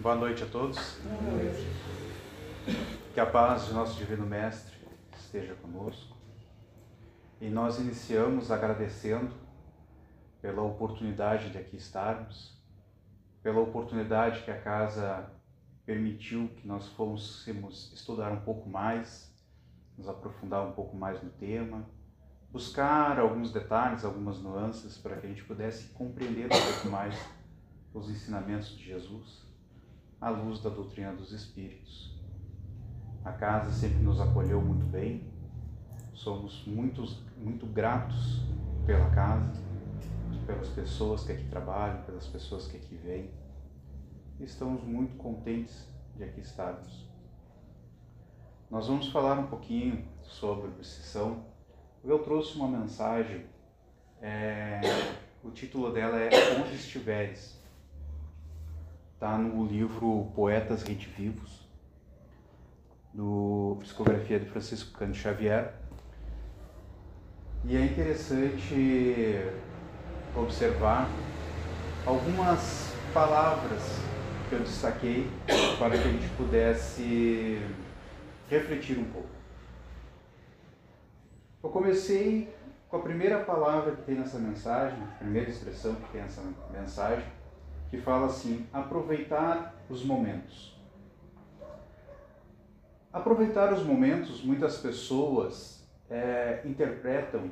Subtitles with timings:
[0.00, 0.98] Boa noite a todos.
[3.12, 4.74] Que a paz de nosso Divino Mestre
[5.12, 6.16] esteja conosco.
[7.38, 9.30] E nós iniciamos agradecendo
[10.40, 12.58] pela oportunidade de aqui estarmos,
[13.42, 15.30] pela oportunidade que a casa
[15.84, 19.30] permitiu que nós fôssemos estudar um pouco mais,
[19.98, 21.86] nos aprofundar um pouco mais no tema,
[22.50, 27.14] buscar alguns detalhes, algumas nuances para que a gente pudesse compreender um pouco mais
[27.92, 29.49] os ensinamentos de Jesus
[30.20, 32.14] à luz da doutrina dos Espíritos.
[33.24, 35.24] A casa sempre nos acolheu muito bem,
[36.12, 38.42] somos muitos, muito gratos
[38.84, 39.52] pela casa,
[40.46, 43.30] pelas pessoas que aqui trabalham, pelas pessoas que aqui vêm.
[44.38, 47.08] Estamos muito contentes de aqui estarmos.
[48.70, 51.44] Nós vamos falar um pouquinho sobre obsessão.
[52.04, 53.46] Eu trouxe uma mensagem,
[54.20, 54.80] é,
[55.42, 57.59] o título dela é Onde Estiveres
[59.20, 61.68] está no livro Poetas Redivivos,
[63.12, 65.74] do Psicografia de Francisco Cândido Xavier.
[67.66, 69.38] E é interessante
[70.34, 71.06] observar
[72.06, 73.82] algumas palavras
[74.48, 75.30] que eu destaquei
[75.78, 77.60] para que a gente pudesse
[78.48, 79.28] refletir um pouco.
[81.62, 82.48] Eu comecei
[82.88, 86.42] com a primeira palavra que tem nessa mensagem, a primeira expressão que tem nessa
[86.72, 87.39] mensagem,
[87.90, 90.78] que fala assim: aproveitar os momentos.
[93.12, 97.50] Aproveitar os momentos, muitas pessoas é, interpretam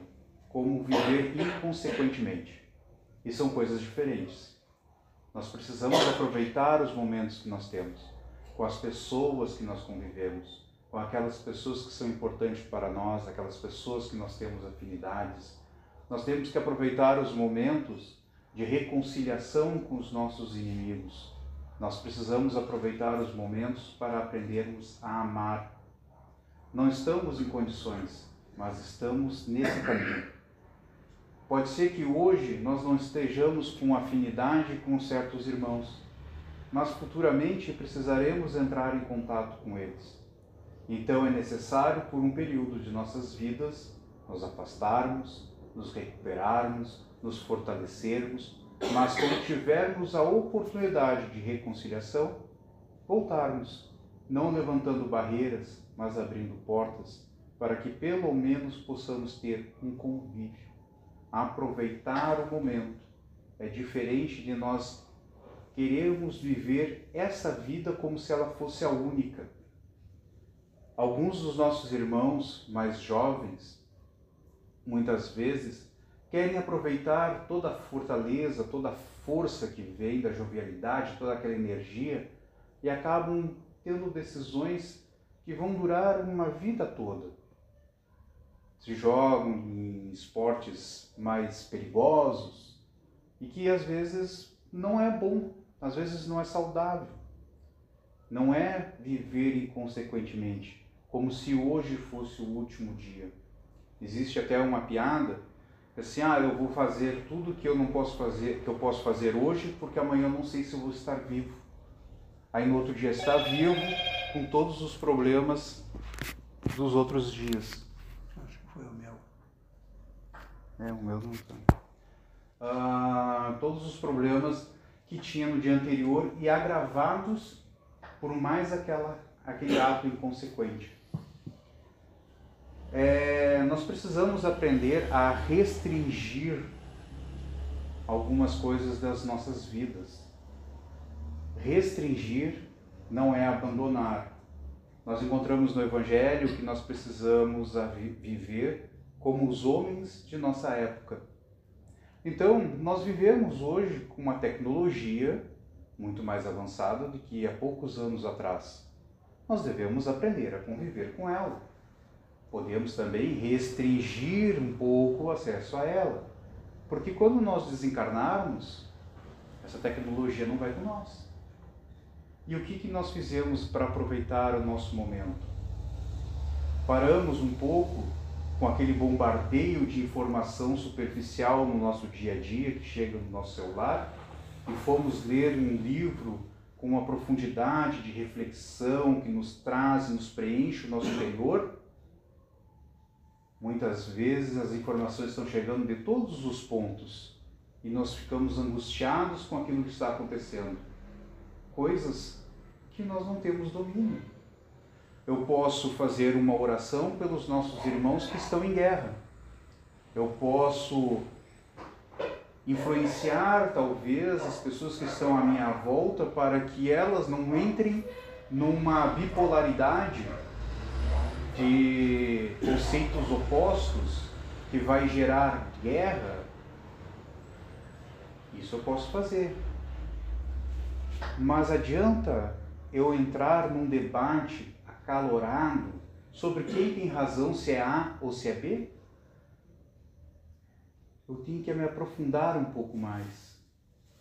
[0.48, 2.62] como viver inconsequentemente.
[3.24, 4.56] E são coisas diferentes.
[5.34, 8.00] Nós precisamos aproveitar os momentos que nós temos,
[8.56, 13.56] com as pessoas que nós convivemos, com aquelas pessoas que são importantes para nós, aquelas
[13.56, 15.58] pessoas que nós temos afinidades.
[16.08, 18.16] Nós temos que aproveitar os momentos
[18.54, 21.32] de reconciliação com os nossos inimigos.
[21.78, 25.80] Nós precisamos aproveitar os momentos para aprendermos a amar.
[26.74, 30.26] Não estamos em condições, mas estamos nesse caminho.
[31.48, 36.02] Pode ser que hoje nós não estejamos com afinidade com certos irmãos,
[36.70, 40.18] mas futuramente precisaremos entrar em contato com eles.
[40.88, 43.96] Então é necessário, por um período de nossas vidas,
[44.28, 52.36] nos afastarmos, nos recuperarmos, nos fortalecermos, mas quando tivermos a oportunidade de reconciliação,
[53.06, 53.92] voltarmos,
[54.28, 57.26] não levantando barreiras, mas abrindo portas,
[57.58, 60.68] para que pelo menos possamos ter um convívio.
[61.32, 62.98] Aproveitar o momento
[63.58, 65.06] é diferente de nós
[65.74, 69.48] querermos viver essa vida como se ela fosse a única.
[70.96, 73.84] Alguns dos nossos irmãos mais jovens,
[74.86, 75.88] muitas vezes,
[76.30, 82.30] querem aproveitar toda a fortaleza, toda a força que vem da jovialidade, toda aquela energia
[82.82, 85.06] e acabam tendo decisões
[85.44, 87.30] que vão durar uma vida toda.
[88.78, 92.78] Se jogam em esportes mais perigosos
[93.40, 97.18] e que às vezes não é bom, às vezes não é saudável.
[98.30, 103.32] Não é viver inconsequentemente, como se hoje fosse o último dia.
[104.00, 105.40] Existe até uma piada
[106.00, 109.34] assim, ah, eu vou fazer tudo que eu não posso fazer, que eu posso fazer
[109.34, 111.56] hoje, porque amanhã eu não sei se eu vou estar vivo.
[112.52, 113.74] Aí no outro dia está vivo
[114.32, 115.84] com todos os problemas
[116.76, 117.84] dos outros dias.
[118.44, 119.12] Acho que foi o meu.
[120.78, 121.54] É, o meu não está.
[122.60, 124.70] Ah, todos os problemas
[125.06, 127.62] que tinha no dia anterior e agravados
[128.20, 130.97] por mais aquela, aquele ato inconsequente
[132.92, 136.64] é, nós precisamos aprender a restringir
[138.06, 140.26] algumas coisas das nossas vidas.
[141.58, 142.68] Restringir
[143.10, 144.38] não é abandonar.
[145.04, 147.74] Nós encontramos no Evangelho que nós precisamos
[148.20, 151.20] viver como os homens de nossa época.
[152.24, 155.44] Então, nós vivemos hoje com uma tecnologia
[155.98, 158.86] muito mais avançada do que há poucos anos atrás.
[159.48, 161.60] Nós devemos aprender a conviver com ela
[162.50, 166.28] podemos também restringir um pouco o acesso a ela.
[166.88, 168.86] Porque quando nós desencarnarmos,
[169.64, 171.28] essa tecnologia não vai com nós.
[172.46, 175.46] E o que, que nós fizemos para aproveitar o nosso momento?
[176.86, 178.04] Paramos um pouco
[178.58, 183.56] com aquele bombardeio de informação superficial no nosso dia a dia que chega no nosso
[183.56, 184.12] celular
[184.66, 186.40] e fomos ler um livro
[186.78, 191.78] com uma profundidade de reflexão que nos traz, nos preenche o nosso interior
[193.60, 197.36] Muitas vezes as informações estão chegando de todos os pontos
[197.82, 200.76] e nós ficamos angustiados com aquilo que está acontecendo.
[201.74, 202.38] coisas
[202.92, 204.20] que nós não temos domínio.
[205.24, 209.14] Eu posso fazer uma oração pelos nossos irmãos que estão em guerra.
[210.14, 211.20] Eu posso
[212.66, 218.04] influenciar talvez as pessoas que estão à minha volta para que elas não entrem
[218.50, 220.26] numa bipolaridade
[221.56, 222.47] de
[222.88, 224.30] conceitos opostos
[224.70, 226.42] que vai gerar guerra.
[228.54, 229.54] Isso eu posso fazer.
[231.36, 232.56] Mas adianta
[232.90, 236.00] eu entrar num debate acalorado
[236.32, 238.88] sobre quem tem razão, se é A ou se é B?
[241.28, 243.60] eu tenho que me aprofundar um pouco mais.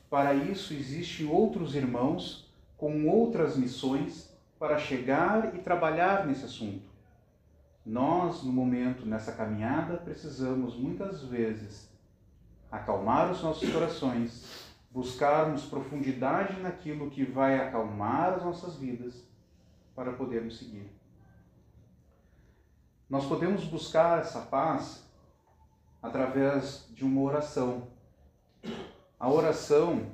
[0.10, 4.30] Para isso, existem outros irmãos com outras missões
[4.60, 6.87] para chegar e trabalhar nesse assunto.
[7.88, 11.90] Nós, no momento, nessa caminhada, precisamos muitas vezes
[12.70, 19.26] acalmar os nossos corações, buscarmos profundidade naquilo que vai acalmar as nossas vidas
[19.96, 20.92] para podermos seguir.
[23.10, 25.10] Nós podemos buscar essa paz
[26.04, 27.88] através de uma oração.
[29.18, 30.12] A oração,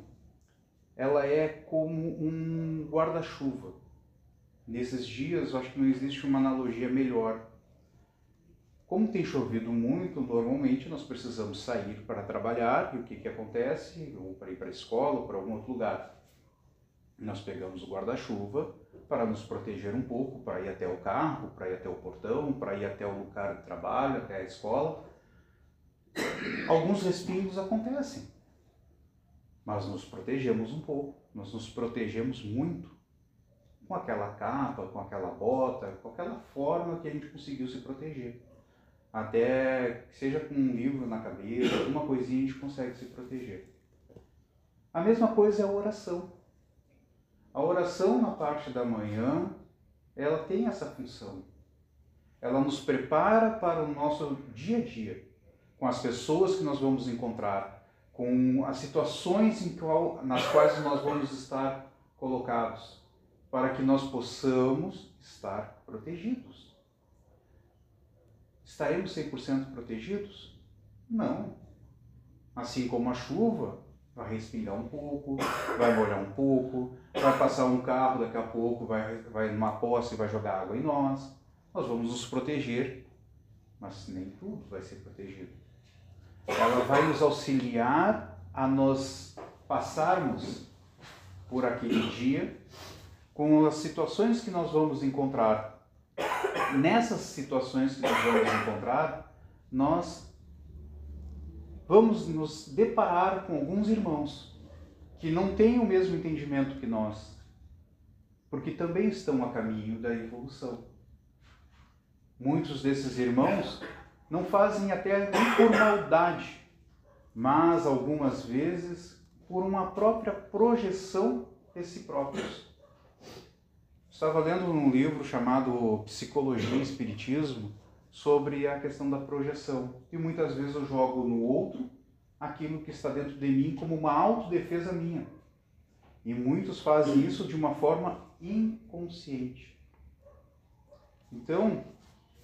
[0.96, 3.74] ela é como um guarda-chuva.
[4.68, 7.52] Nesses dias, eu acho que não existe uma analogia melhor.
[8.88, 14.15] Como tem chovido muito, normalmente nós precisamos sair para trabalhar e o que, que acontece?
[14.19, 16.21] Ou para ir para a escola ou para algum outro lugar.
[17.18, 18.75] Nós pegamos o guarda-chuva
[19.07, 22.53] para nos proteger um pouco, para ir até o carro, para ir até o portão,
[22.53, 25.13] para ir até o lugar de trabalho, até a escola
[26.68, 28.27] alguns respingos acontecem,
[29.65, 32.91] mas nos protegemos um pouco, nós nos protegemos muito
[33.88, 38.41] com aquela capa, com aquela bota, com aquela forma que a gente conseguiu se proteger.
[39.13, 43.71] Até seja com um livro na cabeça, alguma coisinha a gente consegue se proteger.
[44.92, 46.33] A mesma coisa é a oração.
[47.54, 49.51] A oração na parte da manhã,
[50.15, 51.44] ela tem essa função.
[52.42, 55.24] Ela nos prepara para o nosso dia a dia
[55.77, 61.31] com as pessoas que nós vamos encontrar, com as situações qual, nas quais nós vamos
[61.31, 63.00] estar colocados,
[63.51, 66.73] para que nós possamos estar protegidos.
[68.74, 70.60] Estaremos 100% protegidos?
[71.08, 71.54] Não.
[72.56, 73.78] Assim como a chuva
[74.16, 75.38] vai respingar um pouco,
[75.78, 80.16] vai molhar um pouco, vai passar um carro daqui a pouco, vai, vai numa poça
[80.16, 81.38] e vai jogar água em nós.
[81.72, 83.06] Nós vamos nos proteger,
[83.80, 85.52] mas nem tudo vai ser protegido.
[86.48, 89.36] Ela vai nos auxiliar a nos
[89.68, 90.66] passarmos
[91.48, 92.60] por aquele dia
[93.36, 95.73] com as situações que nós vamos encontrar.
[96.78, 99.34] Nessas situações que nós vamos encontrar,
[99.72, 100.34] nós
[101.88, 104.60] vamos nos deparar com alguns irmãos
[105.20, 107.38] que não têm o mesmo entendimento que nós,
[108.50, 110.86] porque também estão a caminho da evolução.
[112.40, 113.81] Muitos desses irmãos
[114.30, 116.60] não fazem até por maldade,
[117.34, 122.73] mas algumas vezes por uma própria projeção de si próprios.
[124.13, 127.71] Estava lendo um livro chamado Psicologia e Espiritismo
[128.12, 129.95] sobre a questão da projeção.
[130.12, 131.89] E muitas vezes eu jogo no outro
[132.39, 135.25] aquilo que está dentro de mim como uma autodefesa minha.
[136.24, 139.76] E muitos fazem isso de uma forma inconsciente.
[141.31, 141.83] Então,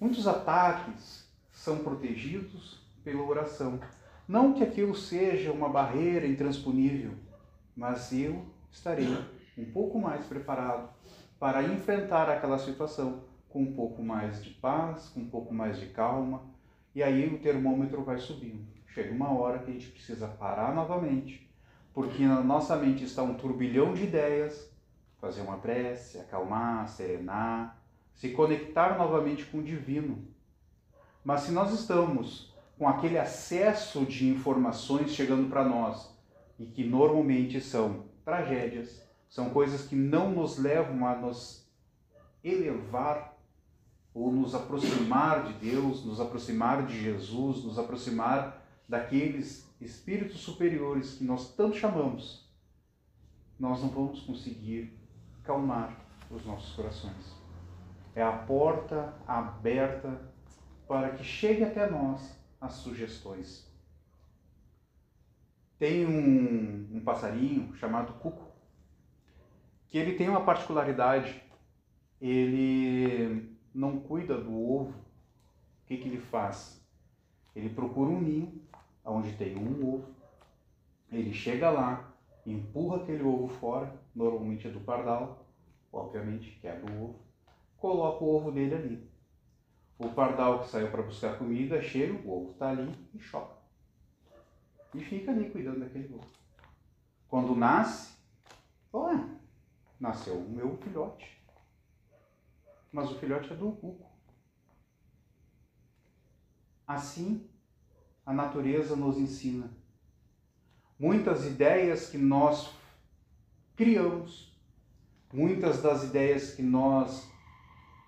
[0.00, 3.78] muitos ataques, são protegidos pela oração.
[4.26, 7.12] Não que aquilo seja uma barreira intransponível,
[7.76, 9.16] mas eu estarei
[9.56, 10.90] um pouco mais preparado
[11.40, 15.86] para enfrentar aquela situação com um pouco mais de paz, com um pouco mais de
[15.86, 16.42] calma,
[16.94, 18.68] e aí o termômetro vai subindo.
[18.88, 21.50] Chega uma hora que a gente precisa parar novamente,
[21.94, 24.70] porque na nossa mente está um turbilhão de ideias,
[25.18, 27.80] fazer uma prece, acalmar, serenar,
[28.12, 30.28] se conectar novamente com o divino,
[31.24, 36.14] mas se nós estamos com aquele acesso de informações chegando para nós,
[36.58, 41.64] e que normalmente são tragédias, são coisas que não nos levam a nos
[42.42, 43.38] elevar
[44.12, 51.24] ou nos aproximar de Deus, nos aproximar de Jesus, nos aproximar daqueles espíritos superiores que
[51.24, 52.50] nós tanto chamamos,
[53.56, 54.98] nós não vamos conseguir
[55.44, 55.96] calmar
[56.28, 57.36] os nossos corações.
[58.16, 60.28] É a porta aberta
[60.88, 63.70] para que chegue até nós as sugestões.
[65.78, 68.49] Tem um, um passarinho chamado cuco,
[69.90, 71.42] que ele tem uma particularidade,
[72.20, 74.90] ele não cuida do ovo.
[74.92, 76.80] O que, que ele faz?
[77.54, 78.62] Ele procura um ninho
[79.04, 80.08] onde tem um ovo,
[81.10, 82.14] ele chega lá,
[82.46, 85.44] empurra aquele ovo fora, normalmente é do pardal,
[85.92, 87.18] obviamente, quebra o ovo,
[87.76, 89.10] coloca o ovo dele ali.
[89.98, 93.56] O pardal que saiu para buscar comida chega, o ovo está ali e choca.
[94.94, 96.26] E fica ali cuidando daquele ovo.
[97.28, 98.16] Quando nasce,
[98.92, 99.39] olha,
[100.00, 101.38] nasceu o meu filhote.
[102.90, 104.10] Mas o filhote é do cuco.
[106.86, 107.48] Assim,
[108.24, 109.70] a natureza nos ensina.
[110.98, 112.72] Muitas ideias que nós
[113.76, 114.58] criamos,
[115.32, 117.30] muitas das ideias que nós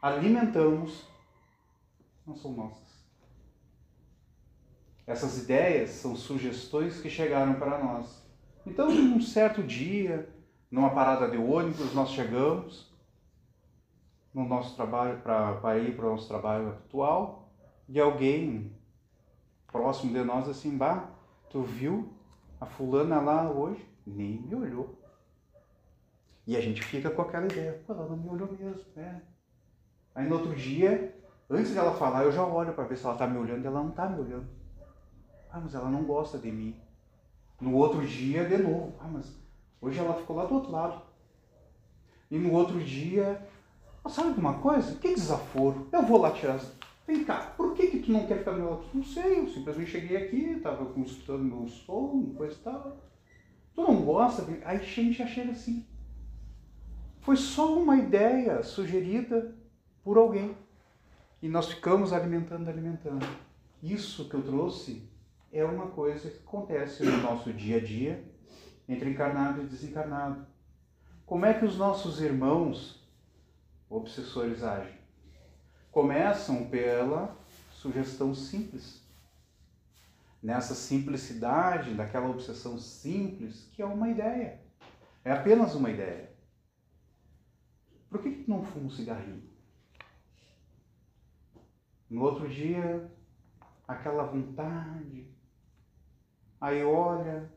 [0.00, 1.06] alimentamos,
[2.26, 2.82] não são nossas.
[5.06, 8.22] Essas ideias são sugestões que chegaram para nós.
[8.66, 10.31] Então, num certo dia,
[10.72, 12.90] numa parada de ônibus, nós chegamos
[14.32, 17.50] no nosso trabalho para ir para o nosso trabalho atual
[17.86, 18.74] e alguém
[19.70, 21.10] próximo de nós assim, bah,
[21.50, 22.10] tu viu
[22.58, 23.86] a fulana lá hoje?
[24.06, 24.98] Nem me olhou.
[26.46, 29.22] E a gente fica com aquela ideia, pô, ela não me olhou mesmo, né?
[30.14, 31.14] Aí no outro dia,
[31.50, 33.82] antes dela falar, eu já olho para ver se ela tá me olhando, e ela
[33.82, 34.48] não tá me olhando.
[35.50, 36.74] Ah, mas ela não gosta de mim.
[37.60, 39.41] No outro dia, de novo, ah, mas
[39.82, 41.02] hoje ela ficou lá do outro lado.
[42.30, 43.46] E no outro dia,
[44.02, 44.94] ah, sabe de uma coisa?
[44.96, 45.88] Que desaforo.
[45.92, 46.72] Eu vou lá tirar as
[47.06, 48.84] Vem cá, por que, que tu não quer ficar do meu lado?
[48.94, 52.96] Não sei, eu simplesmente cheguei aqui, estava escutando meu som, coisa e tal.
[53.74, 54.46] Tu não gosta?
[54.64, 55.84] Aí a gente já chega assim.
[57.20, 59.54] Foi só uma ideia sugerida
[60.04, 60.56] por alguém.
[61.42, 63.26] E nós ficamos alimentando, alimentando.
[63.82, 65.02] Isso que eu trouxe
[65.52, 68.24] é uma coisa que acontece no nosso dia a dia,
[68.88, 70.46] entre encarnado e desencarnado.
[71.26, 73.02] Como é que os nossos irmãos
[73.88, 75.02] obsessores agem?
[75.92, 77.36] começam pela
[77.70, 79.06] sugestão simples.
[80.42, 84.60] Nessa simplicidade, daquela obsessão simples, que é uma ideia.
[85.24, 86.32] É apenas uma ideia.
[88.08, 89.48] Por que, que não fuma um cigarrinho?
[92.10, 93.08] No outro dia,
[93.86, 95.30] aquela vontade.
[96.60, 97.52] Aí olha,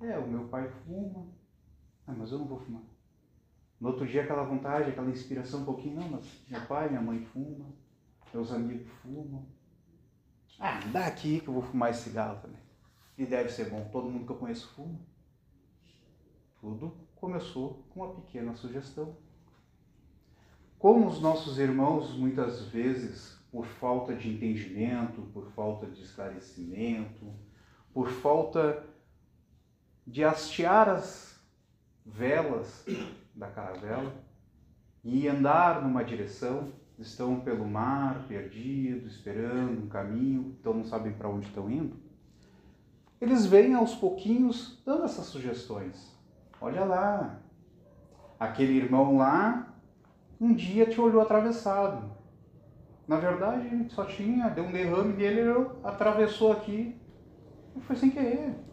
[0.00, 1.26] é, o meu pai fuma,
[2.06, 2.82] ah, mas eu não vou fumar.
[3.80, 7.24] No outro dia, aquela vontade, aquela inspiração um pouquinho, não, mas meu pai, minha mãe
[7.26, 7.66] fuma,
[8.32, 9.46] meus amigos fumam.
[10.58, 12.60] Ah, dá aqui que eu vou fumar esse cigarro também.
[13.16, 14.98] E deve ser bom, todo mundo que eu conheço fuma.
[16.60, 19.16] Tudo começou com uma pequena sugestão.
[20.78, 27.32] Como os nossos irmãos, muitas vezes, por falta de entendimento, por falta de esclarecimento,
[27.92, 28.87] por falta
[30.08, 31.38] de hastear as
[32.04, 32.86] velas
[33.34, 34.10] da caravela
[35.04, 41.28] e andar numa direção, estão pelo mar, perdidos, esperando um caminho, então não sabem para
[41.28, 41.94] onde estão indo.
[43.20, 46.16] Eles vêm aos pouquinhos dando essas sugestões.
[46.58, 47.40] Olha lá,
[48.40, 49.74] aquele irmão lá
[50.40, 52.10] um dia te olhou atravessado.
[53.06, 56.98] Na verdade, só tinha, deu um derrame dele, ele atravessou aqui
[57.76, 58.67] e foi sem querer.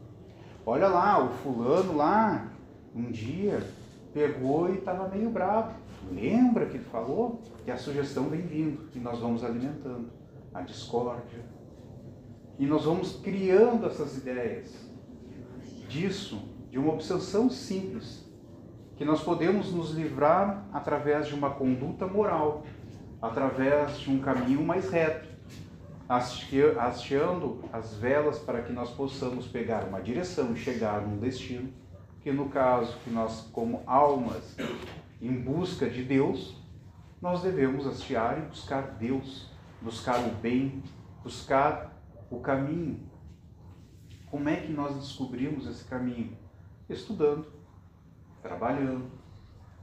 [0.65, 2.51] Olha lá, o fulano lá,
[2.95, 3.61] um dia
[4.13, 5.73] pegou e estava meio bravo.
[6.11, 7.41] Lembra que ele falou?
[7.65, 10.11] que a sugestão vem vindo e nós vamos alimentando
[10.53, 11.43] a discórdia.
[12.59, 14.71] E nós vamos criando essas ideias
[15.89, 18.23] disso, de uma obsessão simples,
[18.95, 22.63] que nós podemos nos livrar através de uma conduta moral,
[23.19, 25.27] através de um caminho mais reto,
[26.07, 31.73] hasteando as velas para que nós possamos pegar uma direção e chegar num destino
[32.21, 34.57] que no caso que nós, como almas
[35.21, 36.59] em busca de Deus,
[37.21, 39.47] nós devemos hastear e buscar Deus,
[39.79, 40.81] buscar o bem,
[41.23, 41.95] buscar
[42.31, 42.99] o caminho.
[44.29, 46.35] Como é que nós descobrimos esse caminho?
[46.89, 47.45] Estudando,
[48.41, 49.05] trabalhando,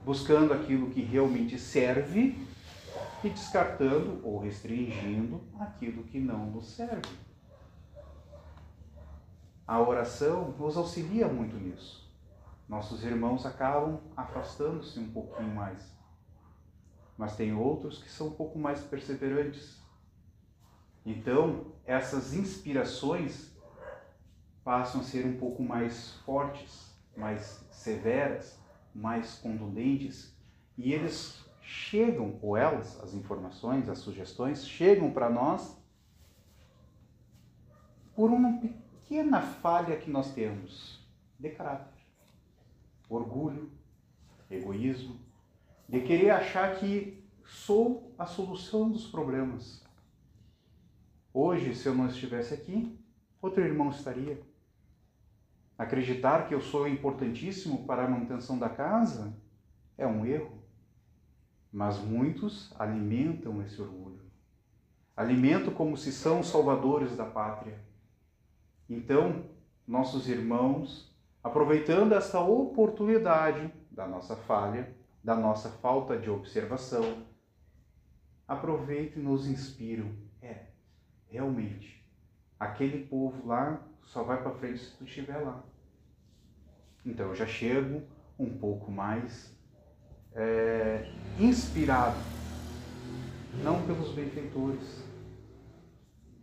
[0.04, 2.36] buscando aquilo que realmente serve
[3.24, 7.16] e descartando ou restringindo aquilo que não nos serve.
[9.66, 12.02] A oração nos auxilia muito nisso
[12.72, 15.94] nossos irmãos acabam afastando-se um pouquinho mais.
[17.18, 19.78] Mas tem outros que são um pouco mais perseverantes.
[21.04, 23.54] Então, essas inspirações
[24.64, 28.58] passam a ser um pouco mais fortes, mais severas,
[28.94, 30.34] mais contundentes,
[30.78, 35.74] e eles chegam, ou elas, as informações, as sugestões, chegam para nós
[38.14, 41.02] por uma pequena falha que nós temos
[41.40, 41.90] de caráter
[43.08, 43.70] orgulho,
[44.50, 45.18] egoísmo,
[45.88, 49.82] de querer achar que sou a solução dos problemas.
[51.32, 52.98] Hoje, se eu não estivesse aqui,
[53.40, 54.42] outro irmão estaria.
[55.78, 59.34] Acreditar que eu sou importantíssimo para a manutenção da casa
[59.96, 60.61] é um erro.
[61.72, 64.20] Mas muitos alimentam esse orgulho.
[65.16, 67.78] Alimentam como se são salvadores da pátria.
[68.88, 69.46] Então,
[69.86, 77.24] nossos irmãos, aproveitando esta oportunidade da nossa falha, da nossa falta de observação,
[78.46, 80.12] aproveitam e nos inspiram.
[80.40, 80.66] É,
[81.28, 82.04] realmente,
[82.58, 85.62] aquele povo lá só vai para frente se tu estiver lá.
[87.04, 88.02] Então eu já chego
[88.38, 89.56] um pouco mais
[90.34, 92.16] é, inspirado,
[93.62, 95.02] não pelos benfeitores,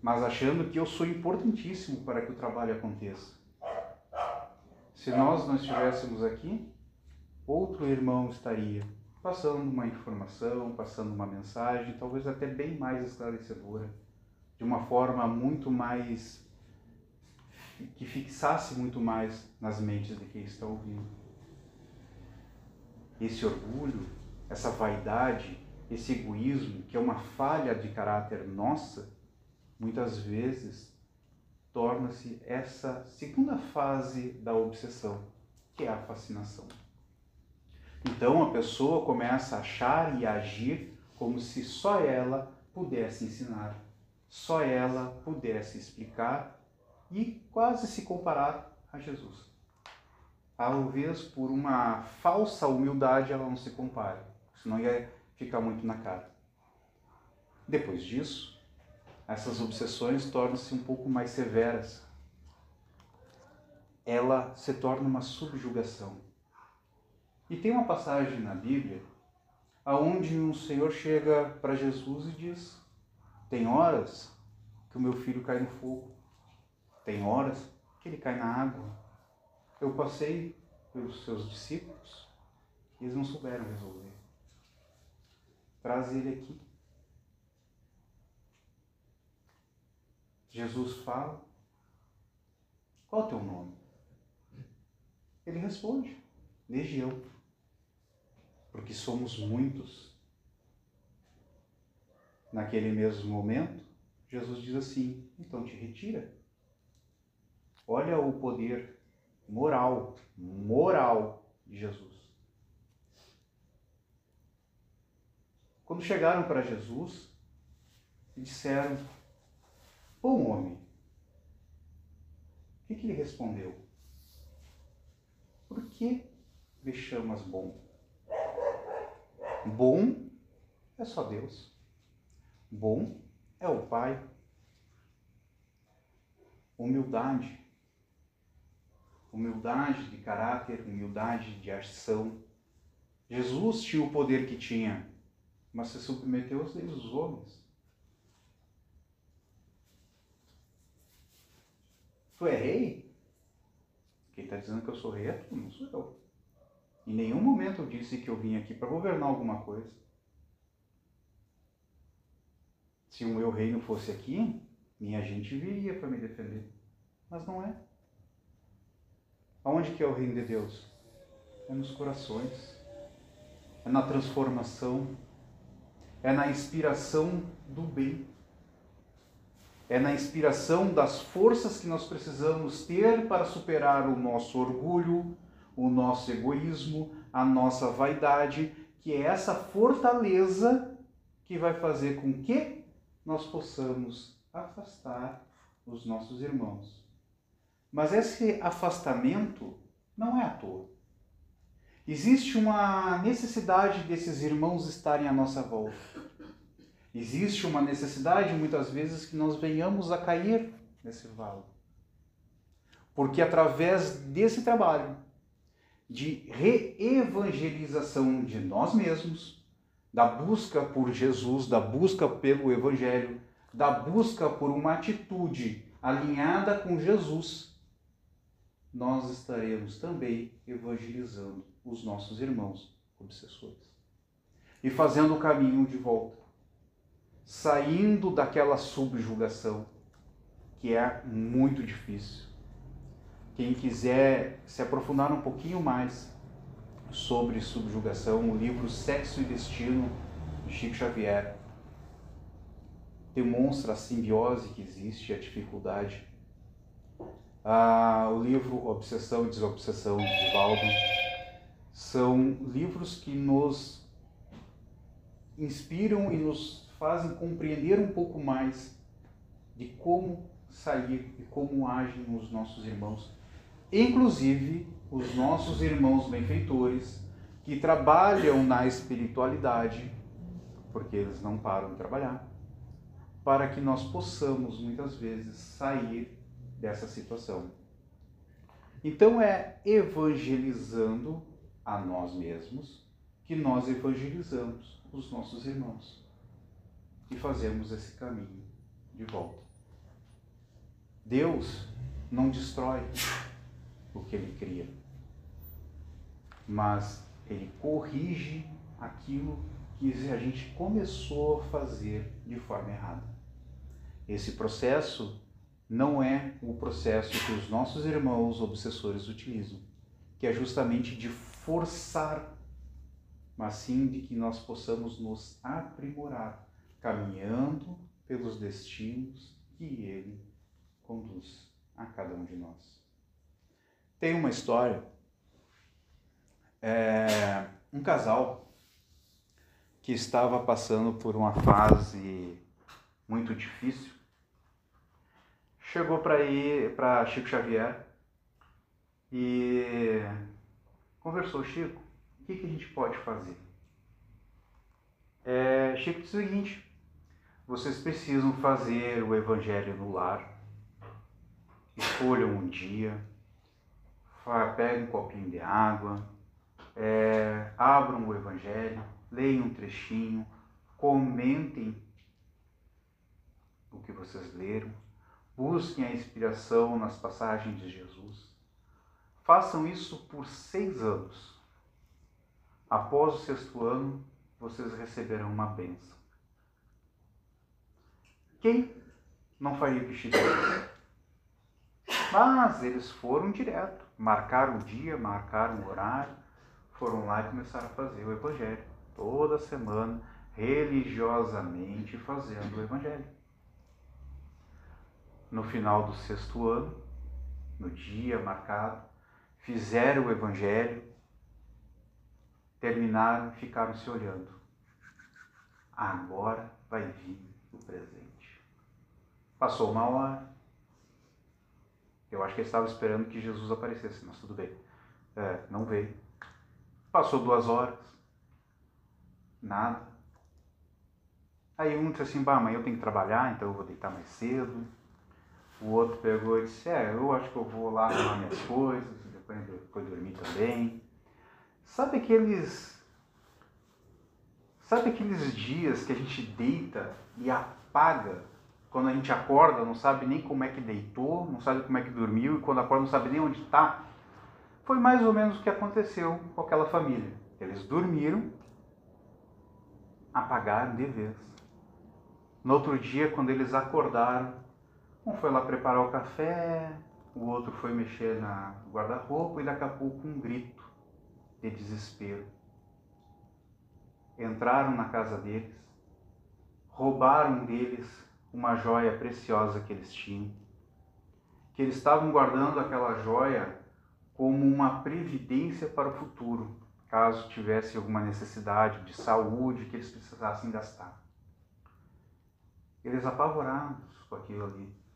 [0.01, 3.37] mas achando que eu sou importantíssimo para que o trabalho aconteça.
[4.95, 6.69] Se nós não estivéssemos aqui,
[7.47, 8.83] outro irmão estaria
[9.21, 13.89] passando uma informação, passando uma mensagem, talvez até bem mais esclarecedora,
[14.57, 16.45] de uma forma muito mais
[17.95, 21.18] que fixasse muito mais nas mentes de quem está ouvindo.
[23.19, 24.07] Esse orgulho,
[24.49, 25.59] essa vaidade,
[25.89, 29.09] esse egoísmo, que é uma falha de caráter nossa,
[29.79, 30.93] muitas vezes
[31.73, 35.23] torna-se essa segunda fase da obsessão,
[35.75, 36.65] que é a fascinação.
[38.05, 43.75] Então a pessoa começa a achar e agir como se só ela pudesse ensinar,
[44.27, 46.59] só ela pudesse explicar
[47.11, 49.48] e quase se comparar a Jesus.
[50.59, 54.19] Talvez por uma falsa humildade ela não se compare,
[54.61, 56.29] senão ia ficar muito na cara.
[57.65, 58.61] Depois disso,
[59.25, 62.05] essas obsessões tornam-se um pouco mais severas.
[64.05, 66.17] Ela se torna uma subjugação.
[67.49, 69.01] E tem uma passagem na Bíblia
[69.85, 72.77] aonde um Senhor chega para Jesus e diz:
[73.49, 74.29] Tem horas
[74.89, 76.11] que o meu filho cai no fogo.
[77.05, 77.63] Tem horas
[78.01, 79.07] que ele cai na água.
[79.79, 80.57] Eu passei
[80.91, 82.27] pelos seus discípulos
[82.99, 84.11] e eles não souberam resolver.
[85.81, 86.61] Traz ele aqui.
[90.49, 91.45] Jesus fala:
[93.07, 93.77] Qual é o teu nome?
[95.45, 96.21] Ele responde:
[96.67, 97.21] Legião.
[98.71, 100.09] Porque somos muitos.
[102.51, 103.85] Naquele mesmo momento,
[104.27, 106.37] Jesus diz assim: Então te retira
[107.91, 108.98] Olha o poder
[109.49, 112.29] moral, moral de Jesus.
[115.83, 117.29] Quando chegaram para Jesus
[118.37, 118.95] e disseram:
[120.21, 123.75] Bom homem, o que, que ele respondeu?
[125.67, 126.23] Por que
[126.83, 127.75] me chamas bom?
[129.65, 130.29] Bom
[130.97, 131.73] é só Deus.
[132.71, 133.19] Bom
[133.59, 134.23] é o Pai.
[136.77, 137.58] Humildade
[139.31, 142.43] humildade de caráter, humildade de ação.
[143.29, 145.07] Jesus tinha o poder que tinha,
[145.71, 147.63] mas se submeteu aos leis dos homens.
[152.37, 153.13] Tu é rei?
[154.31, 156.19] Quem está dizendo que eu sou rei é tu, não sou eu.
[157.05, 159.91] Em nenhum momento eu disse que eu vim aqui para governar alguma coisa.
[163.09, 164.61] Se o meu reino fosse aqui,
[164.99, 166.71] minha gente viria para me defender.
[167.29, 167.88] Mas não é.
[169.63, 170.87] Aonde que é o reino de Deus?
[171.67, 172.77] É nos corações,
[173.85, 175.17] é na transformação,
[176.23, 178.25] é na inspiração do bem,
[179.89, 185.37] é na inspiração das forças que nós precisamos ter para superar o nosso orgulho,
[185.75, 190.97] o nosso egoísmo, a nossa vaidade, que é essa fortaleza
[191.43, 192.85] que vai fazer com que
[193.25, 195.43] nós possamos afastar
[195.85, 197.08] os nossos irmãos
[197.91, 199.77] mas esse afastamento
[200.17, 200.89] não é à toa.
[202.07, 205.95] Existe uma necessidade desses irmãos estarem à nossa volta.
[207.13, 210.73] Existe uma necessidade, muitas vezes, que nós venhamos a cair
[211.03, 211.61] nesse vale.
[213.13, 215.17] Porque através desse trabalho
[216.09, 219.63] de reevangelização de nós mesmos,
[220.13, 223.39] da busca por Jesus, da busca pelo Evangelho,
[223.73, 227.78] da busca por uma atitude alinhada com Jesus,
[228.93, 233.89] nós estaremos também evangelizando os nossos irmãos obsessores
[234.83, 236.37] e fazendo o caminho de volta,
[237.43, 239.85] saindo daquela subjugação
[240.79, 242.45] que é muito difícil.
[243.55, 246.33] Quem quiser se aprofundar um pouquinho mais
[247.11, 250.09] sobre subjugação, o livro Sexo e Destino
[250.65, 251.57] de Chico Xavier
[253.33, 256.28] demonstra a simbiose que existe, a dificuldade
[257.63, 260.81] Ah, o livro Obsessão e Desobsessão de Valdo
[261.91, 264.01] são livros que nos
[265.57, 268.97] inspiram e nos fazem compreender um pouco mais
[269.75, 273.29] de como sair e como agem os nossos irmãos,
[273.91, 277.21] inclusive os nossos irmãos benfeitores
[277.65, 280.09] que trabalham na espiritualidade,
[280.93, 282.47] porque eles não param de trabalhar,
[283.43, 286.38] para que nós possamos muitas vezes sair
[286.79, 287.71] dessa situação.
[289.03, 291.41] Então é evangelizando
[291.85, 293.05] a nós mesmos
[293.45, 296.23] que nós evangelizamos os nossos irmãos
[297.31, 298.63] e fazemos esse caminho
[299.13, 299.59] de volta.
[301.25, 301.87] Deus
[302.31, 303.01] não destrói
[304.13, 304.87] o que ele cria,
[306.67, 308.65] mas ele corrige
[308.99, 309.63] aquilo
[309.97, 313.23] que a gente começou a fazer de forma errada.
[314.27, 315.41] Esse processo
[315.89, 319.79] não é o processo que os nossos irmãos obsessores utilizam,
[320.37, 322.55] que é justamente de forçar,
[323.57, 326.69] mas sim de que nós possamos nos aprimorar,
[327.01, 327.97] caminhando
[328.27, 330.39] pelos destinos que Ele
[331.01, 333.03] conduz a cada um de nós.
[334.19, 335.03] Tem uma história,
[336.81, 338.71] é, um casal
[340.01, 342.57] que estava passando por uma fase
[343.27, 344.18] muito difícil,
[345.91, 348.05] chegou para ir para Chico Xavier
[349.31, 350.21] e
[351.19, 352.01] conversou, Chico,
[352.39, 353.55] o que, que a gente pode fazer?
[355.43, 356.85] É, Chico disse o seguinte,
[357.67, 360.59] vocês precisam fazer o evangelho no lar,
[361.95, 363.19] escolham um dia,
[364.75, 366.27] peguem um copinho de água,
[366.95, 370.45] é, abram o Evangelho, leiam um trechinho,
[370.97, 371.95] comentem
[373.91, 374.91] o que vocês leram,
[375.59, 378.49] busquem a inspiração nas passagens de Jesus.
[379.43, 381.59] Façam isso por seis anos.
[382.89, 384.25] Após o sexto ano,
[384.57, 386.17] vocês receberão uma bênção.
[388.61, 388.95] Quem
[389.59, 390.37] não faria o que Chico
[392.31, 396.35] mas eles foram direto, marcaram o dia, marcaram o horário,
[396.93, 398.83] foram lá e começaram a fazer o Evangelho.
[399.13, 400.21] Toda semana,
[400.53, 403.38] religiosamente fazendo o Evangelho.
[405.51, 407.03] No final do sexto ano,
[407.79, 409.03] no dia marcado,
[409.57, 411.03] fizeram o Evangelho,
[412.79, 414.49] terminaram ficaram se olhando.
[415.95, 417.39] Agora vai vir
[417.73, 418.63] o presente.
[419.57, 420.49] Passou uma hora,
[422.31, 424.71] eu acho que ele estava esperando que Jesus aparecesse, mas tudo bem.
[425.35, 426.15] É, não veio.
[427.11, 427.97] Passou duas horas.
[429.61, 430.07] Nada.
[431.77, 434.27] Aí um disse assim, bah, amanhã eu tenho que trabalhar, então eu vou deitar mais
[434.27, 434.85] cedo.
[435.81, 439.07] O outro pegou e disse, é, eu acho que eu vou lá arrumar minhas coisas,
[439.31, 441.01] depois, depois dormir também.
[441.85, 442.99] Sabe aqueles.
[444.81, 448.43] Sabe aqueles dias que a gente deita e apaga
[448.89, 452.01] quando a gente acorda, não sabe nem como é que deitou, não sabe como é
[452.01, 454.03] que dormiu, e quando acorda não sabe nem onde está.
[454.83, 457.31] Foi mais ou menos o que aconteceu com aquela família.
[457.61, 458.51] Eles dormiram,
[460.33, 461.35] apagaram de vez.
[462.63, 464.55] No outro dia, quando eles acordaram,
[465.29, 466.91] um foi lá preparar o café,
[467.35, 470.83] o outro foi mexer na guarda-roupa e daqui a pouco um grito
[471.61, 472.45] de desespero.
[474.37, 475.75] Entraram na casa deles,
[476.89, 478.07] roubaram deles
[478.51, 480.51] uma joia preciosa que eles tinham,
[481.75, 483.79] que eles estavam guardando aquela joia
[484.33, 490.71] como uma previdência para o futuro, caso tivesse alguma necessidade de saúde que eles precisassem
[490.71, 491.21] gastar.
[493.03, 495.08] Eles apavorados com aquilo ali.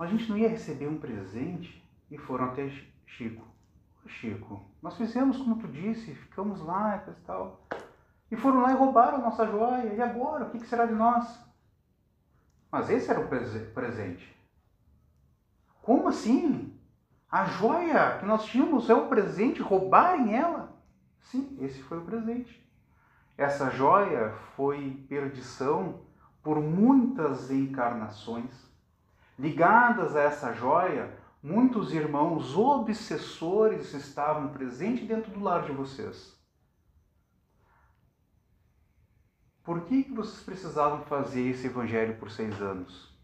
[0.00, 2.70] A gente não ia receber um presente e foram até
[3.04, 3.46] Chico.
[4.06, 7.66] Chico, nós fizemos como tu disse, ficamos lá e tal.
[8.30, 9.92] E foram lá e roubaram a nossa joia.
[9.92, 10.46] E agora?
[10.46, 11.38] O que será de nós?
[12.72, 14.34] Mas esse era o presente.
[15.82, 16.74] Como assim?
[17.30, 20.80] A joia que nós tínhamos é o presente, roubarem ela?
[21.20, 22.66] Sim, esse foi o presente.
[23.36, 26.00] Essa joia foi perdição
[26.42, 28.69] por muitas encarnações.
[29.40, 31.10] Ligadas a essa joia,
[31.42, 36.38] muitos irmãos obsessores estavam presentes dentro do lar de vocês.
[39.64, 43.18] Por que, que vocês precisavam fazer esse evangelho por seis anos?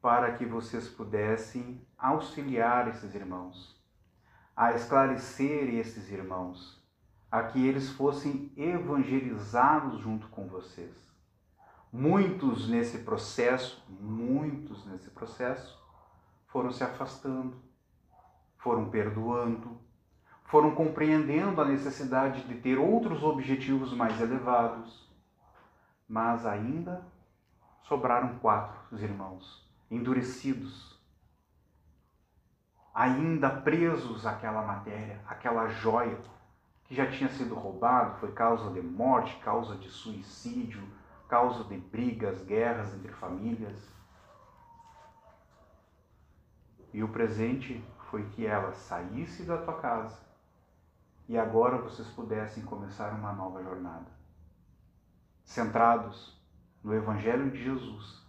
[0.00, 3.78] Para que vocês pudessem auxiliar esses irmãos,
[4.56, 6.82] a esclarecer esses irmãos,
[7.30, 10.96] a que eles fossem evangelizados junto com vocês.
[11.96, 15.80] Muitos nesse processo, muitos nesse processo,
[16.48, 17.56] foram se afastando,
[18.58, 19.78] foram perdoando,
[20.46, 25.08] foram compreendendo a necessidade de ter outros objetivos mais elevados,
[26.08, 27.06] mas ainda
[27.84, 31.00] sobraram quatro irmãos, endurecidos,
[32.92, 36.18] ainda presos àquela matéria, àquela joia
[36.86, 40.82] que já tinha sido roubado, foi causa de morte, causa de suicídio,
[41.28, 43.76] causa de brigas, guerras entre famílias.
[46.92, 50.24] E o presente foi que ela saísse da tua casa
[51.28, 54.06] e agora vocês pudessem começar uma nova jornada.
[55.44, 56.38] Centrados
[56.82, 58.22] no Evangelho de Jesus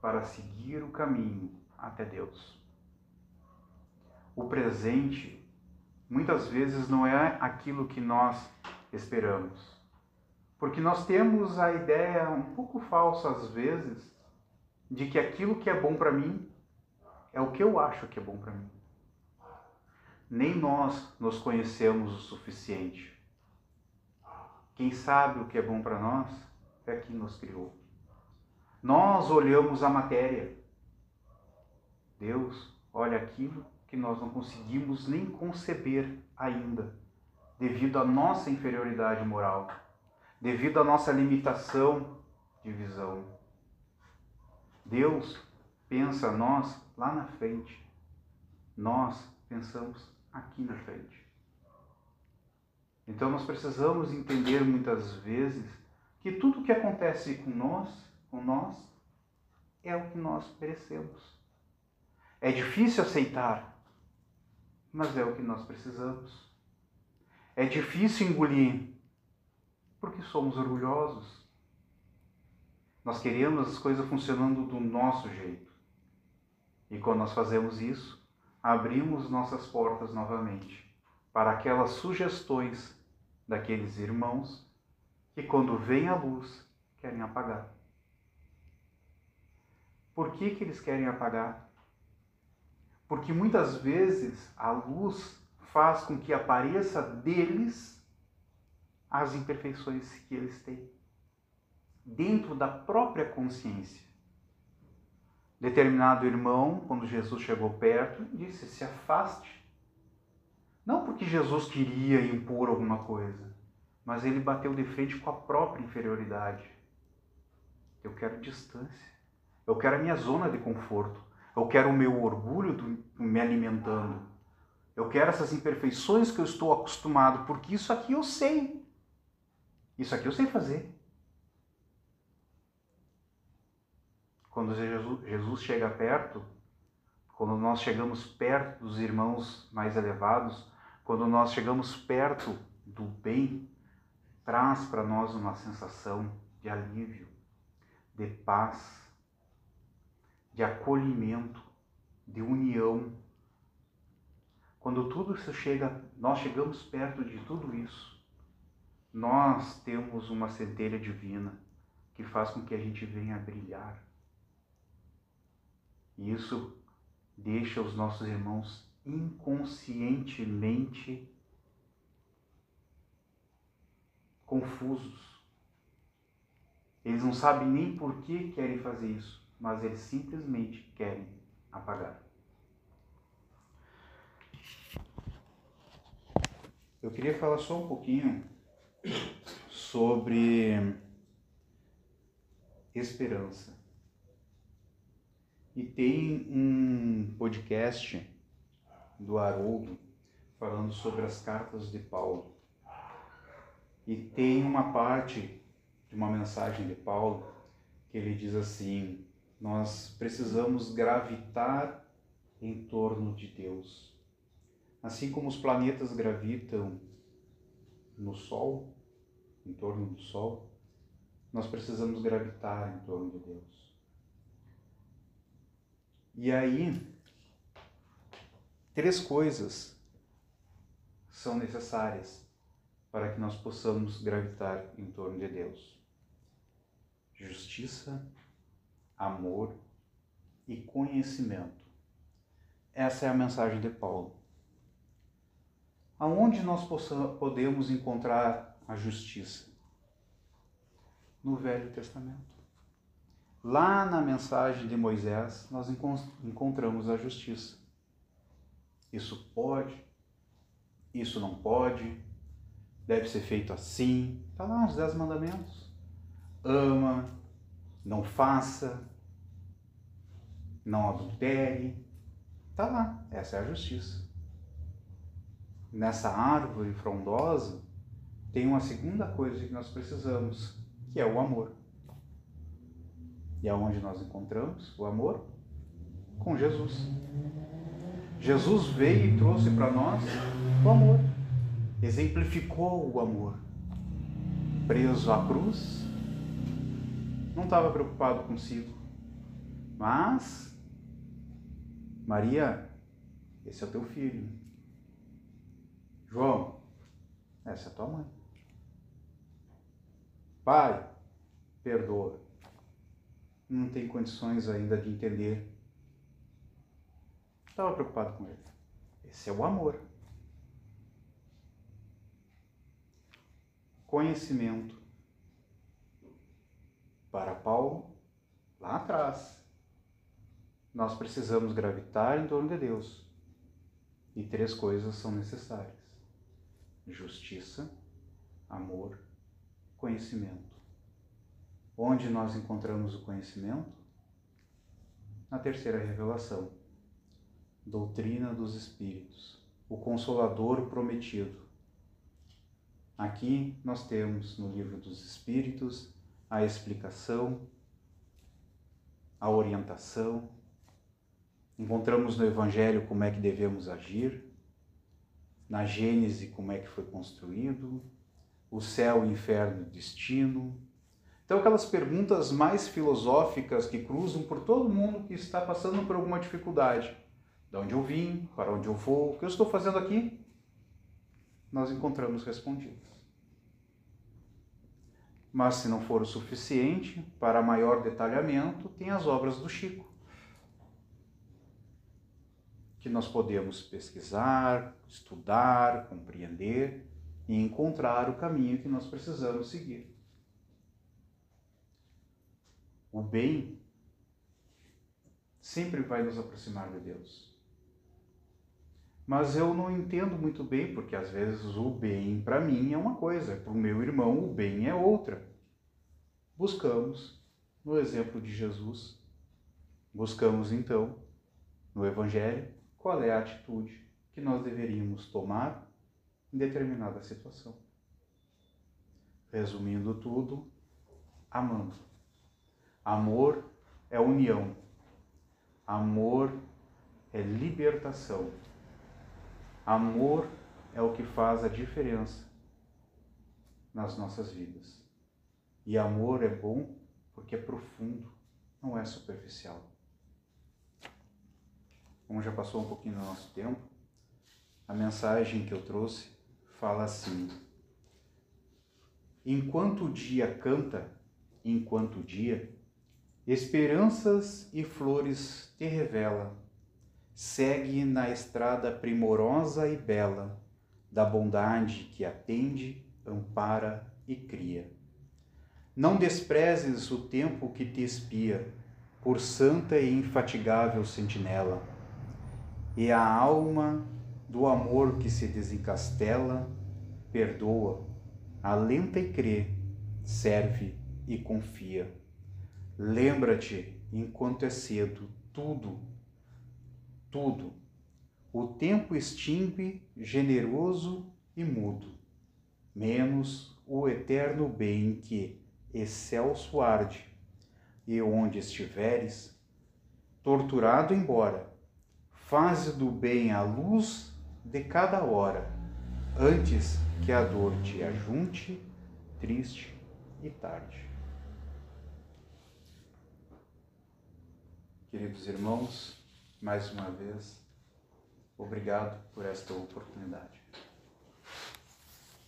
[0.00, 2.60] para seguir o caminho até Deus.
[4.36, 5.42] O presente
[6.08, 8.48] muitas vezes não é aquilo que nós
[8.92, 9.71] esperamos.
[10.62, 14.08] Porque nós temos a ideia um pouco falsa às vezes
[14.88, 16.48] de que aquilo que é bom para mim
[17.32, 18.70] é o que eu acho que é bom para mim.
[20.30, 23.20] Nem nós nos conhecemos o suficiente.
[24.76, 26.30] Quem sabe o que é bom para nós
[26.86, 27.76] é quem nos criou.
[28.80, 30.56] Nós olhamos a matéria.
[32.20, 36.94] Deus olha aquilo que nós não conseguimos nem conceber ainda,
[37.58, 39.68] devido à nossa inferioridade moral,
[40.42, 42.18] devido à nossa limitação
[42.64, 43.24] de visão.
[44.84, 45.40] Deus
[45.88, 47.80] pensa nós lá na frente.
[48.76, 51.24] Nós pensamos aqui na frente.
[53.06, 55.64] Então nós precisamos entender muitas vezes
[56.18, 57.88] que tudo que acontece com nós,
[58.28, 58.76] com nós,
[59.84, 61.40] é o que nós merecemos.
[62.40, 63.80] É difícil aceitar,
[64.92, 66.50] mas é o que nós precisamos.
[67.54, 68.91] É difícil engolir,
[70.02, 71.48] porque somos orgulhosos.
[73.04, 75.70] Nós queremos as coisas funcionando do nosso jeito.
[76.90, 78.20] E quando nós fazemos isso,
[78.60, 80.92] abrimos nossas portas novamente
[81.32, 83.00] para aquelas sugestões
[83.46, 84.68] daqueles irmãos
[85.34, 86.68] que, quando vem a luz,
[87.00, 87.72] querem apagar.
[90.16, 91.70] Por que, que eles querem apagar?
[93.06, 95.40] Porque muitas vezes a luz
[95.72, 98.01] faz com que apareça deles
[99.12, 100.90] as imperfeições que eles têm,
[102.04, 104.00] dentro da própria consciência.
[105.60, 109.62] Determinado irmão, quando Jesus chegou perto, disse: se afaste.
[110.84, 113.54] Não porque Jesus queria impor alguma coisa,
[114.04, 116.68] mas ele bateu de frente com a própria inferioridade.
[118.02, 119.12] Eu quero distância.
[119.64, 121.22] Eu quero a minha zona de conforto.
[121.54, 124.20] Eu quero o meu orgulho do, me alimentando.
[124.96, 128.81] Eu quero essas imperfeições que eu estou acostumado, porque isso aqui eu sei.
[129.98, 130.92] Isso aqui eu sei fazer.
[134.50, 136.44] Quando Jesus, Jesus chega perto,
[137.34, 140.70] quando nós chegamos perto dos irmãos mais elevados,
[141.04, 143.68] quando nós chegamos perto do bem,
[144.44, 147.26] traz para nós uma sensação de alívio,
[148.14, 149.02] de paz,
[150.52, 151.62] de acolhimento,
[152.26, 153.12] de união.
[154.78, 158.11] Quando tudo isso chega, nós chegamos perto de tudo isso,
[159.12, 161.60] nós temos uma centelha divina
[162.14, 164.02] que faz com que a gente venha a brilhar.
[166.16, 166.76] E isso
[167.36, 171.28] deixa os nossos irmãos inconscientemente
[174.46, 175.42] confusos.
[177.04, 181.24] Eles não sabem nem por que querem fazer isso mas eles simplesmente querem
[181.70, 182.20] apagar.
[187.00, 188.42] Eu queria falar só um pouquinho
[189.68, 190.96] sobre
[192.94, 193.76] esperança.
[195.74, 198.28] E tem um podcast
[199.18, 199.98] do Haroldo
[200.58, 202.54] falando sobre as cartas de Paulo.
[204.06, 205.62] E tem uma parte
[206.08, 207.46] de uma mensagem de Paulo
[208.10, 209.24] que ele diz assim:
[209.60, 212.04] nós precisamos gravitar
[212.60, 214.12] em torno de Deus.
[215.02, 217.00] Assim como os planetas gravitam
[218.16, 218.94] no Sol,
[219.64, 220.70] em torno do Sol,
[221.52, 223.92] nós precisamos gravitar em torno de Deus.
[226.34, 227.06] E aí,
[228.94, 229.96] três coisas
[231.30, 232.42] são necessárias
[233.10, 236.00] para que nós possamos gravitar em torno de Deus:
[237.34, 238.26] justiça,
[239.16, 239.76] amor
[240.66, 241.82] e conhecimento.
[242.94, 244.41] Essa é a mensagem de Paulo.
[246.22, 246.84] Aonde nós
[247.40, 249.68] podemos encontrar a justiça?
[251.42, 252.38] No Velho Testamento.
[253.60, 255.88] lá na mensagem de Moisés, nós
[256.44, 257.76] encontramos a justiça.
[259.12, 260.00] Isso pode,
[261.12, 262.24] isso não pode,
[263.04, 264.44] deve ser feito assim.
[264.52, 265.92] Está lá nos Dez Mandamentos.
[266.62, 267.36] Ama,
[268.04, 269.10] não faça,
[270.84, 272.06] não adultere.
[272.70, 274.31] Está lá, essa é a justiça.
[275.92, 277.82] Nessa árvore frondosa,
[278.52, 280.76] tem uma segunda coisa que nós precisamos,
[281.12, 281.72] que é o amor.
[283.62, 285.46] E aonde nós encontramos o amor?
[286.38, 287.08] Com Jesus.
[288.40, 290.22] Jesus veio e trouxe para nós
[290.84, 291.20] o amor.
[292.02, 293.56] Exemplificou o amor.
[294.86, 296.04] Preso à cruz,
[297.54, 298.92] não estava preocupado consigo.
[299.96, 300.76] Mas,
[302.26, 302.90] Maria,
[303.64, 304.48] esse é o teu filho.
[306.32, 306.80] João,
[307.62, 308.26] essa é tua mãe.
[310.64, 311.08] Pai,
[311.82, 312.40] perdoa
[313.72, 315.70] não tem condições ainda de entender.
[317.68, 318.64] Estava preocupado com ele.
[319.24, 319.98] Esse é o amor.
[324.06, 325.00] Conhecimento.
[327.30, 328.14] Para Paulo,
[328.78, 329.58] lá atrás,
[330.94, 333.26] nós precisamos gravitar em torno de Deus.
[334.36, 336.01] E três coisas são necessárias:
[337.06, 337.90] justiça,
[338.68, 339.18] amor,
[339.96, 340.72] conhecimento.
[341.96, 343.92] Onde nós encontramos o conhecimento?
[345.50, 346.72] Na terceira revelação,
[347.84, 351.60] doutrina dos Espíritos, o Consolador prometido.
[353.18, 356.12] Aqui nós temos no livro dos Espíritos
[356.48, 357.68] a explicação,
[359.38, 360.48] a orientação.
[361.78, 364.51] Encontramos no Evangelho como é que devemos agir,
[365.72, 368.02] na Gênese como é que foi construído,
[368.70, 370.78] o céu, o inferno, o destino,
[371.44, 376.38] então, aquelas perguntas mais filosóficas que cruzam por todo mundo que está passando por alguma
[376.38, 377.14] dificuldade.
[377.70, 380.40] De onde eu vim, para onde eu vou, o que eu estou fazendo aqui?
[381.70, 382.96] Nós encontramos respondidas.
[385.52, 390.11] Mas se não for o suficiente, para maior detalhamento, tem as obras do Chico,
[393.02, 397.06] que nós podemos pesquisar, estudar, compreender
[397.46, 400.12] e encontrar o caminho que nós precisamos seguir
[403.12, 403.78] o bem
[405.60, 407.52] sempre vai nos aproximar de Deus.
[409.26, 413.14] Mas eu não entendo muito bem, porque às vezes o bem para mim é uma
[413.16, 415.46] coisa, para o meu irmão o bem é outra.
[416.56, 417.40] Buscamos
[417.84, 419.20] no exemplo de Jesus,
[420.12, 421.18] buscamos então
[421.94, 422.66] no Evangelho
[423.02, 425.90] qual é a atitude que nós deveríamos tomar
[426.52, 427.76] em determinada situação.
[429.52, 430.70] Resumindo tudo,
[431.50, 431.94] amando
[433.04, 433.64] Amor
[434.08, 434.76] é união.
[435.84, 436.56] Amor
[437.32, 438.52] é libertação.
[439.84, 440.48] Amor
[440.94, 442.48] é o que faz a diferença
[443.92, 445.02] nas nossas vidas.
[445.84, 446.94] E amor é bom
[447.34, 448.32] porque é profundo,
[448.80, 449.91] não é superficial.
[452.26, 453.80] Como já passou um pouquinho do nosso tempo,
[454.86, 456.28] a mensagem que eu trouxe
[456.78, 457.48] fala assim:
[459.44, 461.10] Enquanto o dia canta,
[461.64, 462.72] enquanto o dia,
[463.44, 466.56] Esperanças e flores te revela.
[467.34, 470.60] Segue na estrada primorosa e bela
[471.10, 474.88] da bondade que atende, ampara e cria.
[475.94, 478.72] Não desprezes o tempo que te espia,
[479.20, 481.82] por santa e infatigável sentinela,
[482.96, 484.06] e a alma
[484.48, 486.70] do amor que se desencastela,
[487.30, 488.06] perdoa,
[488.62, 489.74] alenta e crê,
[490.22, 490.94] serve
[491.26, 492.22] e confia
[492.98, 495.98] Lembra-te, enquanto é cedo, tudo,
[497.30, 497.72] tudo.
[498.52, 502.14] O tempo extingue, generoso e mudo,
[502.94, 505.60] menos o eterno bem que,
[505.92, 507.26] excelso arde,
[508.06, 509.58] e onde estiveres,
[510.42, 511.71] torturado embora,
[512.52, 514.30] faze do bem a luz
[514.62, 515.66] de cada hora,
[516.38, 518.78] antes que a dor te ajunte,
[519.40, 519.98] triste
[520.42, 521.08] e tarde.
[525.10, 526.22] Queridos irmãos,
[526.60, 527.58] mais uma vez,
[528.58, 530.61] obrigado por esta oportunidade.